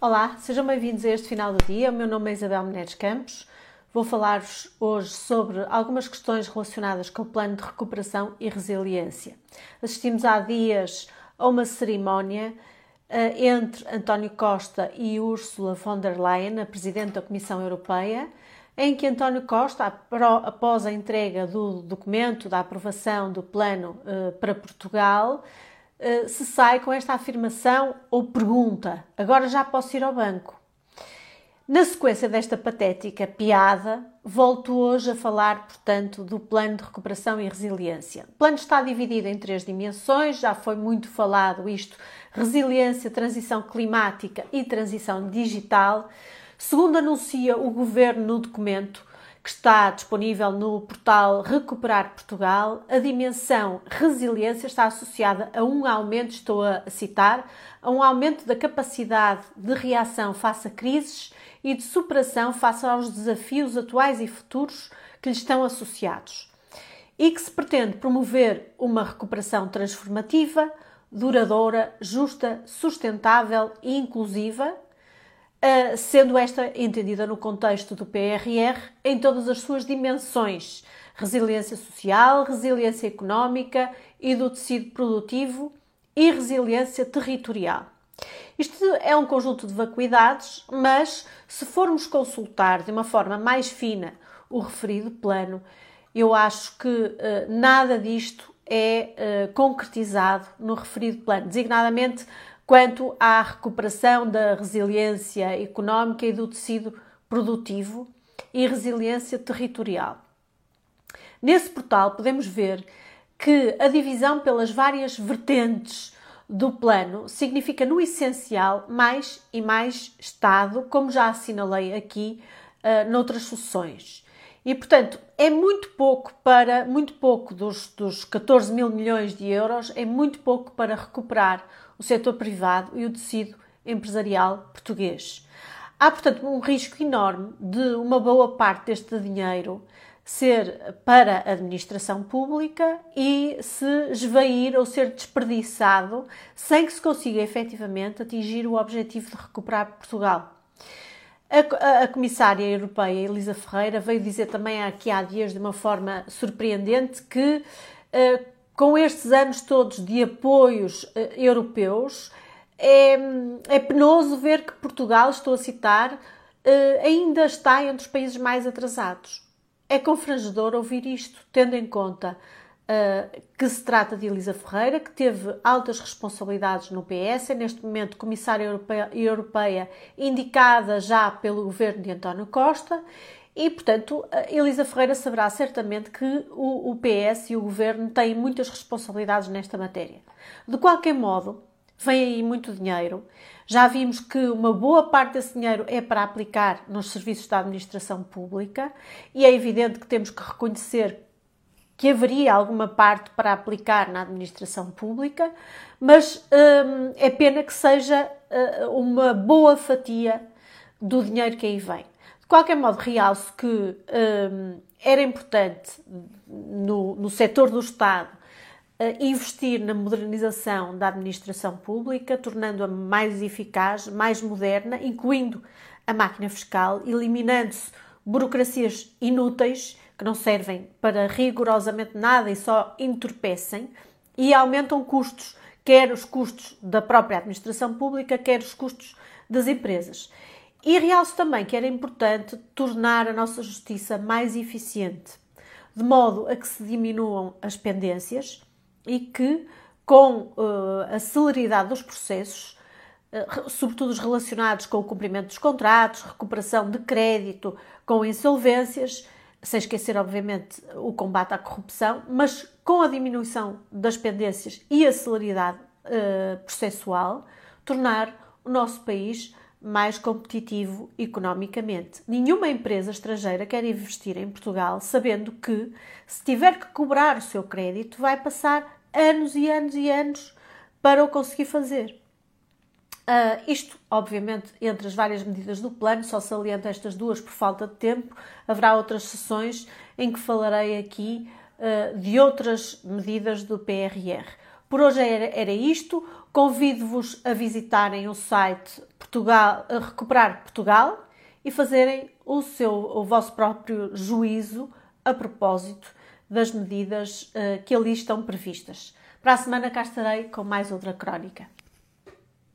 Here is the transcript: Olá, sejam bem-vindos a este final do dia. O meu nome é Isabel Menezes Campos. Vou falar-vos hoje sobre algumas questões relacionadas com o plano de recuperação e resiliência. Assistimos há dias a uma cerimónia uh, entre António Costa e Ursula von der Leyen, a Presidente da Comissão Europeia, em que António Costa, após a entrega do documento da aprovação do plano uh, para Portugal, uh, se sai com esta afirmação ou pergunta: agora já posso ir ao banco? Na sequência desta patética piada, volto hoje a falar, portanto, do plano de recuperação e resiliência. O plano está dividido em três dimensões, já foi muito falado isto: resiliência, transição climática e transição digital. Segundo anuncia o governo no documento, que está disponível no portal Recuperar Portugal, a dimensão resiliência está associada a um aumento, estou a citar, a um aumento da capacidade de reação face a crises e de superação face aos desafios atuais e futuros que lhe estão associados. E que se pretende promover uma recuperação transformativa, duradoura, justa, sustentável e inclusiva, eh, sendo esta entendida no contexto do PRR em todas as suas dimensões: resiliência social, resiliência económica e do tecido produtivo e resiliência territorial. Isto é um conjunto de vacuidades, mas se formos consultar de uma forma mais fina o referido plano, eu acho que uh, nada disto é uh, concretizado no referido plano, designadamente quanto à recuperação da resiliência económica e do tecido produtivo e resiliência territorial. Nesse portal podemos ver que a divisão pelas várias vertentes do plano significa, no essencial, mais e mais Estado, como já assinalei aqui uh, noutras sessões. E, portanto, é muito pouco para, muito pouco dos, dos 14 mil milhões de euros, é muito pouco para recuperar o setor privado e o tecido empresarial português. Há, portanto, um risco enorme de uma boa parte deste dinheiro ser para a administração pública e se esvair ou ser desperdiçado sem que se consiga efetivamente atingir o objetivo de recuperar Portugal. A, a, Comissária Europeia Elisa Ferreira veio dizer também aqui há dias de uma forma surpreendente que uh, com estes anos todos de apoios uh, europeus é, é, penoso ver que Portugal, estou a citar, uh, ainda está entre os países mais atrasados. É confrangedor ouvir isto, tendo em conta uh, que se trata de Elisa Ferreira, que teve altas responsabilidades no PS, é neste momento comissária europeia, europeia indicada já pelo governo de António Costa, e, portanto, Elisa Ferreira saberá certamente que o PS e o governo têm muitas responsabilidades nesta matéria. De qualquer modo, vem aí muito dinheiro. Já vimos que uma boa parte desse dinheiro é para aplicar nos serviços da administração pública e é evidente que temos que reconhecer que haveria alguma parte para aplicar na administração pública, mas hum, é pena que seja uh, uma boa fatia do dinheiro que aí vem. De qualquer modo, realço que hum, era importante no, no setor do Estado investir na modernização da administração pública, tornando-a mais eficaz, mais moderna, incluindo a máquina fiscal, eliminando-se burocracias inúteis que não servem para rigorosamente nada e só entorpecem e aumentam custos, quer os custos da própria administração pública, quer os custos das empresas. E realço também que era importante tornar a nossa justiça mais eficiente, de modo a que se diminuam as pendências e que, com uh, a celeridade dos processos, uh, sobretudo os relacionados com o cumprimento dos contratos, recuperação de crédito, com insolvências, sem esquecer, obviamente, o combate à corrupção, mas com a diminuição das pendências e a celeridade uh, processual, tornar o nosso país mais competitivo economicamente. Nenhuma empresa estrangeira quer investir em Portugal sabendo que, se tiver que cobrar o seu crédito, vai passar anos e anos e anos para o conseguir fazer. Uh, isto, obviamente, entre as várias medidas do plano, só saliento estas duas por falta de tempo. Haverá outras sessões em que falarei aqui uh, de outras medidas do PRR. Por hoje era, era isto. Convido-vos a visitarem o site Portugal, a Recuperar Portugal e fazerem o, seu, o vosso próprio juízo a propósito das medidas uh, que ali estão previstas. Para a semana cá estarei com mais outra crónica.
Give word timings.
Olá, 0.00 0.36
sejam 0.38 0.64
bem-vindos 0.64 1.04
a 1.04 1.08
este 1.08 1.26
final 1.26 1.52
do 1.52 1.64
dia. 1.64 1.90
O 1.90 1.92
meu 1.92 2.06
nome 2.06 2.30
é 2.30 2.32
Isabel 2.32 2.62
Menezes 2.62 2.94
Campos. 2.94 3.48
Vou 3.92 4.04
falar-vos 4.04 4.70
hoje 4.78 5.10
sobre 5.10 5.66
algumas 5.68 6.06
questões 6.06 6.46
relacionadas 6.46 7.10
com 7.10 7.22
o 7.22 7.26
plano 7.26 7.56
de 7.56 7.64
recuperação 7.64 8.32
e 8.38 8.48
resiliência. 8.48 9.34
Assistimos 9.82 10.24
há 10.24 10.38
dias 10.38 11.08
a 11.36 11.48
uma 11.48 11.64
cerimónia 11.64 12.54
uh, 13.10 13.42
entre 13.42 13.88
António 13.92 14.30
Costa 14.30 14.92
e 14.94 15.18
Ursula 15.18 15.74
von 15.74 15.98
der 15.98 16.16
Leyen, 16.16 16.60
a 16.60 16.66
Presidente 16.66 17.14
da 17.14 17.22
Comissão 17.22 17.60
Europeia, 17.60 18.28
em 18.76 18.94
que 18.94 19.04
António 19.04 19.42
Costa, 19.42 19.92
após 20.44 20.86
a 20.86 20.92
entrega 20.92 21.44
do 21.44 21.82
documento 21.82 22.48
da 22.48 22.60
aprovação 22.60 23.32
do 23.32 23.42
plano 23.42 24.00
uh, 24.04 24.30
para 24.38 24.54
Portugal, 24.54 25.42
uh, 26.00 26.28
se 26.28 26.44
sai 26.44 26.80
com 26.80 26.92
esta 26.92 27.14
afirmação 27.14 27.94
ou 28.10 28.24
pergunta: 28.24 29.04
agora 29.16 29.48
já 29.48 29.64
posso 29.64 29.96
ir 29.96 30.02
ao 30.02 30.14
banco? 30.14 30.58
Na 31.68 31.84
sequência 31.84 32.30
desta 32.30 32.56
patética 32.56 33.26
piada, 33.26 34.02
volto 34.24 34.74
hoje 34.74 35.10
a 35.10 35.14
falar, 35.14 35.66
portanto, 35.66 36.24
do 36.24 36.40
plano 36.40 36.78
de 36.78 36.84
recuperação 36.84 37.38
e 37.38 37.46
resiliência. 37.46 38.24
O 38.26 38.38
plano 38.38 38.56
está 38.56 38.80
dividido 38.80 39.28
em 39.28 39.36
três 39.36 39.66
dimensões, 39.66 40.40
já 40.40 40.54
foi 40.54 40.76
muito 40.76 41.08
falado 41.08 41.68
isto: 41.68 41.96
resiliência, 42.32 43.10
transição 43.10 43.60
climática 43.60 44.46
e 44.50 44.64
transição 44.64 45.28
digital. 45.28 46.08
Segundo 46.56 46.96
anuncia 46.96 47.56
o 47.58 47.70
governo 47.70 48.26
no 48.26 48.38
documento, 48.38 49.06
que 49.48 49.54
está 49.54 49.90
disponível 49.90 50.52
no 50.52 50.82
portal 50.82 51.40
Recuperar 51.40 52.10
Portugal, 52.10 52.84
a 52.86 52.98
dimensão 52.98 53.80
resiliência 53.86 54.66
está 54.66 54.84
associada 54.84 55.50
a 55.56 55.64
um 55.64 55.86
aumento, 55.86 56.32
estou 56.32 56.62
a 56.62 56.82
citar, 56.90 57.50
a 57.80 57.90
um 57.90 58.02
aumento 58.02 58.44
da 58.44 58.54
capacidade 58.54 59.46
de 59.56 59.72
reação 59.72 60.34
face 60.34 60.68
a 60.68 60.70
crises 60.70 61.32
e 61.64 61.74
de 61.74 61.82
superação 61.82 62.52
face 62.52 62.84
aos 62.84 63.10
desafios 63.10 63.74
atuais 63.74 64.20
e 64.20 64.26
futuros 64.26 64.90
que 65.22 65.30
lhe 65.30 65.34
estão 65.34 65.64
associados. 65.64 66.52
E 67.18 67.30
que 67.30 67.40
se 67.40 67.50
pretende 67.50 67.96
promover 67.96 68.74
uma 68.78 69.02
recuperação 69.02 69.66
transformativa, 69.66 70.70
duradoura, 71.10 71.96
justa, 72.02 72.60
sustentável 72.66 73.72
e 73.82 73.96
inclusiva, 73.96 74.76
eh, 75.60 75.96
sendo 75.96 76.38
esta 76.38 76.66
entendida 76.74 77.26
no 77.26 77.36
contexto 77.36 77.94
do 77.94 78.06
PRR 78.06 78.78
em 79.04 79.18
todas 79.18 79.48
as 79.48 79.58
suas 79.58 79.84
dimensões: 79.84 80.84
resiliência 81.14 81.76
social, 81.76 82.44
resiliência 82.44 83.08
económica 83.08 83.90
e 84.20 84.34
do 84.34 84.50
tecido 84.50 84.90
produtivo 84.90 85.72
e 86.14 86.30
resiliência 86.30 87.04
territorial. 87.04 87.86
Isto 88.58 88.84
é 89.00 89.14
um 89.16 89.26
conjunto 89.26 89.66
de 89.66 89.74
vacuidades, 89.74 90.64
mas 90.70 91.26
se 91.46 91.64
formos 91.64 92.06
consultar 92.06 92.82
de 92.82 92.90
uma 92.90 93.04
forma 93.04 93.38
mais 93.38 93.70
fina 93.70 94.14
o 94.50 94.58
referido 94.58 95.10
plano, 95.10 95.62
eu 96.14 96.34
acho 96.34 96.76
que 96.78 96.88
uh, 96.88 97.16
nada 97.48 97.98
disto 97.98 98.52
é 98.66 99.48
uh, 99.48 99.52
concretizado 99.52 100.46
no 100.58 100.74
referido 100.74 101.18
plano, 101.18 101.46
designadamente 101.46 102.26
quanto 102.68 103.16
à 103.18 103.40
recuperação 103.40 104.28
da 104.28 104.54
resiliência 104.54 105.58
económica 105.58 106.26
e 106.26 106.34
do 106.34 106.46
tecido 106.46 107.00
produtivo 107.26 108.06
e 108.52 108.66
resiliência 108.66 109.38
territorial. 109.38 110.22
Nesse 111.40 111.70
portal 111.70 112.10
podemos 112.10 112.46
ver 112.46 112.84
que 113.38 113.74
a 113.78 113.88
divisão 113.88 114.40
pelas 114.40 114.70
várias 114.70 115.18
vertentes 115.18 116.14
do 116.46 116.70
plano 116.70 117.26
significa, 117.26 117.86
no 117.86 117.98
essencial, 117.98 118.84
mais 118.86 119.42
e 119.50 119.62
mais 119.62 120.14
Estado, 120.18 120.82
como 120.90 121.10
já 121.10 121.30
assinalei 121.30 121.94
aqui 121.94 122.42
uh, 122.84 123.10
noutras 123.10 123.44
sessões. 123.44 124.26
E, 124.68 124.74
portanto, 124.74 125.18
é 125.38 125.48
muito 125.48 125.88
pouco 125.92 126.30
para, 126.44 126.84
muito 126.84 127.14
pouco 127.14 127.54
dos, 127.54 127.88
dos 127.96 128.22
14 128.22 128.70
mil 128.70 128.90
milhões 128.90 129.34
de 129.34 129.46
euros, 129.46 129.90
é 129.96 130.04
muito 130.04 130.40
pouco 130.40 130.72
para 130.72 130.94
recuperar 130.94 131.64
o 131.98 132.02
setor 132.02 132.34
privado 132.34 132.92
e 132.94 133.06
o 133.06 133.10
tecido 133.10 133.56
empresarial 133.86 134.68
português. 134.74 135.48
Há, 135.98 136.10
portanto, 136.10 136.46
um 136.46 136.60
risco 136.60 137.02
enorme 137.02 137.54
de 137.58 137.94
uma 137.94 138.20
boa 138.20 138.58
parte 138.58 138.88
deste 138.88 139.18
dinheiro 139.18 139.82
ser 140.22 140.96
para 141.02 141.38
a 141.46 141.52
administração 141.52 142.22
pública 142.22 142.98
e 143.16 143.56
se 143.62 144.10
esvair 144.10 144.76
ou 144.76 144.84
ser 144.84 145.12
desperdiçado 145.12 146.26
sem 146.54 146.84
que 146.84 146.92
se 146.92 147.00
consiga 147.00 147.40
efetivamente 147.40 148.20
atingir 148.20 148.66
o 148.66 148.74
objetivo 148.74 149.30
de 149.30 149.36
recuperar 149.36 149.92
Portugal. 149.92 150.58
A, 151.50 152.04
a, 152.04 152.08
Comissária 152.08 152.64
Europeia 152.64 153.24
Elisa 153.24 153.54
Ferreira 153.54 154.00
veio 154.00 154.20
dizer 154.20 154.46
também 154.46 154.82
aqui 154.84 155.10
há 155.10 155.22
dias 155.22 155.52
de 155.52 155.58
uma 155.58 155.72
forma 155.72 156.24
surpreendente 156.28 157.22
que 157.22 157.62
uh, 158.12 158.44
com 158.74 158.98
estes 158.98 159.32
anos 159.32 159.62
todos 159.62 160.04
de 160.04 160.22
apoios 160.22 161.04
uh, 161.04 161.10
europeus 161.36 162.30
é, 162.76 163.14
é, 163.68 163.78
penoso 163.78 164.36
ver 164.36 164.64
que 164.64 164.72
Portugal, 164.74 165.30
estou 165.30 165.54
a 165.54 165.58
citar, 165.58 166.12
uh, 166.14 167.04
ainda 167.04 167.46
está 167.46 167.82
entre 167.82 168.06
os 168.06 168.06
países 168.06 168.36
mais 168.36 168.66
atrasados. 168.66 169.42
É 169.88 169.98
confrangedor 169.98 170.74
ouvir 170.74 171.06
isto, 171.06 171.40
tendo 171.50 171.74
em 171.74 171.86
conta 171.86 172.36
uh, 172.88 173.42
que 173.56 173.68
se 173.68 173.82
trata 173.82 174.16
de 174.16 174.26
Elisa 174.26 174.54
Ferreira, 174.54 174.98
que 174.98 175.10
teve 175.10 175.54
altas 175.62 176.00
responsabilidades 176.00 176.90
no 176.90 177.02
PS, 177.02 177.50
é 177.50 177.54
neste 177.54 177.84
momento 177.84 178.16
comissária 178.16 178.64
europeia, 178.64 179.10
europeia 179.12 179.90
indicada 180.16 181.00
já 181.00 181.30
pelo 181.30 181.64
governo 181.64 182.02
de 182.02 182.10
António 182.10 182.46
Costa, 182.46 183.02
e, 183.54 183.70
portanto, 183.70 184.24
Elisa 184.48 184.84
Ferreira 184.84 185.16
saberá 185.16 185.50
certamente 185.50 186.10
que 186.12 186.46
o 186.52 186.96
PS 186.96 187.50
e 187.50 187.56
o 187.56 187.60
governo 187.60 188.08
têm 188.08 188.32
muitas 188.32 188.68
responsabilidades 188.68 189.48
nesta 189.48 189.76
matéria. 189.76 190.20
De 190.66 190.78
qualquer 190.78 191.12
modo, 191.12 191.64
vem 191.98 192.22
aí 192.22 192.42
muito 192.42 192.72
dinheiro. 192.72 193.24
Já 193.66 193.88
vimos 193.88 194.20
que 194.20 194.38
uma 194.46 194.72
boa 194.72 195.10
parte 195.10 195.32
desse 195.34 195.54
dinheiro 195.54 195.84
é 195.88 196.00
para 196.00 196.22
aplicar 196.22 196.84
nos 196.88 197.10
serviços 197.10 197.48
da 197.48 197.58
administração 197.58 198.22
pública 198.22 198.92
e 199.34 199.44
é 199.44 199.52
evidente 199.52 199.98
que 199.98 200.06
temos 200.06 200.30
que 200.30 200.42
reconhecer 200.42 201.27
que 201.98 202.10
haveria 202.10 202.54
alguma 202.54 202.86
parte 202.86 203.28
para 203.30 203.52
aplicar 203.52 204.08
na 204.08 204.22
administração 204.22 204.88
pública, 204.88 205.50
mas 205.98 206.46
hum, 206.52 207.12
é 207.16 207.28
pena 207.28 207.64
que 207.64 207.74
seja 207.74 208.30
uh, 208.50 208.90
uma 208.96 209.34
boa 209.34 209.76
fatia 209.76 210.40
do 211.02 211.24
dinheiro 211.24 211.56
que 211.56 211.66
aí 211.66 211.80
vem. 211.80 212.06
De 212.40 212.46
qualquer 212.46 212.76
modo, 212.76 212.98
realço 212.98 213.52
que 213.54 213.66
hum, 213.66 214.80
era 215.04 215.20
importante 215.20 216.00
no, 216.46 217.16
no 217.16 217.28
setor 217.28 217.68
do 217.68 217.80
Estado 217.80 218.38
investir 219.20 219.78
na 219.78 219.94
modernização 219.94 220.98
da 220.98 221.06
administração 221.06 221.76
pública, 221.76 222.36
tornando-a 222.36 222.88
mais 222.88 223.40
eficaz, 223.40 224.08
mais 224.08 224.42
moderna, 224.42 225.00
incluindo 225.00 225.62
a 226.04 226.12
máquina 226.12 226.48
fiscal, 226.48 227.02
eliminando-se 227.06 227.92
burocracias 228.26 229.14
inúteis 229.20 229.96
que 230.18 230.24
não 230.24 230.34
servem 230.34 230.90
para 231.00 231.28
rigorosamente 231.28 232.18
nada 232.18 232.50
e 232.50 232.56
só 232.56 232.96
entorpecem 232.98 233.88
e 234.36 234.52
aumentam 234.52 235.04
custos, 235.04 235.56
quer 235.84 236.12
os 236.12 236.24
custos 236.24 236.76
da 236.82 237.00
própria 237.00 237.38
administração 237.38 237.94
pública, 237.94 238.36
quer 238.36 238.60
os 238.60 238.74
custos 238.74 239.14
das 239.48 239.68
empresas. 239.68 240.30
E 240.84 240.98
realço 240.98 241.36
também 241.36 241.64
que 241.64 241.76
era 241.76 241.86
importante 241.86 242.56
tornar 242.74 243.28
a 243.28 243.32
nossa 243.32 243.62
justiça 243.62 244.18
mais 244.18 244.56
eficiente, 244.56 245.32
de 245.94 246.04
modo 246.04 246.48
a 246.48 246.56
que 246.56 246.66
se 246.66 246.82
diminuam 246.82 247.54
as 247.62 247.76
pendências 247.76 248.62
e 249.06 249.20
que, 249.20 249.66
com 250.04 250.52
uh, 250.56 251.02
a 251.10 251.18
celeridade 251.18 251.88
dos 251.88 252.02
processos, 252.02 252.78
uh, 253.32 253.68
sobretudo 253.68 254.10
os 254.10 254.18
relacionados 254.18 254.86
com 254.86 254.98
o 254.98 255.04
cumprimento 255.04 255.48
dos 255.48 255.58
contratos, 255.58 256.22
recuperação 256.22 256.90
de 256.90 256.98
crédito, 257.00 257.76
com 258.06 258.24
insolvências, 258.24 259.26
sem 259.62 259.78
esquecer, 259.78 260.16
obviamente, 260.16 260.82
o 260.94 261.12
combate 261.12 261.52
à 261.52 261.58
corrupção, 261.58 262.22
mas 262.28 262.68
com 262.84 263.02
a 263.02 263.08
diminuição 263.08 263.80
das 263.90 264.16
pendências 264.16 264.84
e 264.90 265.06
a 265.06 265.12
celeridade 265.12 265.78
uh, 266.04 266.62
processual, 266.64 267.46
tornar 267.84 268.58
o 268.64 268.70
nosso 268.70 269.00
país 269.00 269.54
mais 269.80 270.18
competitivo 270.18 271.10
economicamente. 271.16 272.22
Nenhuma 272.26 272.68
empresa 272.68 273.10
estrangeira 273.10 273.64
quer 273.64 273.84
investir 273.84 274.36
em 274.36 274.50
Portugal 274.50 275.00
sabendo 275.00 275.52
que, 275.52 275.92
se 276.26 276.42
tiver 276.44 276.78
que 276.78 276.86
cobrar 276.86 277.38
o 277.38 277.42
seu 277.42 277.62
crédito, 277.62 278.20
vai 278.20 278.40
passar 278.40 279.00
anos 279.12 279.54
e 279.54 279.70
anos 279.70 279.94
e 279.94 280.10
anos 280.10 280.54
para 281.00 281.22
o 281.22 281.28
conseguir 281.28 281.64
fazer. 281.64 282.20
Uh, 283.28 283.70
isto, 283.70 283.98
obviamente, 284.10 284.72
entre 284.80 285.06
as 285.06 285.14
várias 285.14 285.42
medidas 285.42 285.82
do 285.82 285.90
plano, 285.90 286.24
só 286.24 286.40
saliento 286.40 286.88
estas 286.88 287.14
duas 287.14 287.38
por 287.38 287.50
falta 287.52 287.86
de 287.86 287.92
tempo. 287.96 288.34
Haverá 288.66 288.96
outras 288.96 289.24
sessões 289.24 289.86
em 290.16 290.32
que 290.32 290.38
falarei 290.38 290.98
aqui 290.98 291.46
uh, 291.78 292.18
de 292.18 292.40
outras 292.40 293.02
medidas 293.04 293.62
do 293.62 293.78
PRR. 293.78 294.48
Por 294.88 295.02
hoje 295.02 295.20
era, 295.20 295.44
era 295.54 295.72
isto. 295.72 296.26
Convido-vos 296.50 297.42
a 297.44 297.52
visitarem 297.52 298.26
o 298.28 298.34
site 298.34 299.02
Portugal, 299.18 299.84
a 299.90 299.98
Recuperar 299.98 300.62
Portugal 300.62 301.28
e 301.62 301.70
fazerem 301.70 302.30
o, 302.46 302.62
seu, 302.62 302.94
o 302.94 303.24
vosso 303.24 303.52
próprio 303.52 304.16
juízo 304.16 304.90
a 305.22 305.34
propósito 305.34 306.08
das 306.48 306.72
medidas 306.72 307.52
uh, 307.54 307.82
que 307.84 307.94
ali 307.94 308.12
estão 308.12 308.42
previstas. 308.42 309.14
Para 309.42 309.52
a 309.52 309.58
semana 309.58 309.90
cá 309.90 310.00
estarei 310.00 310.44
com 310.44 310.64
mais 310.64 310.90
outra 310.90 311.12
crónica. 311.12 311.66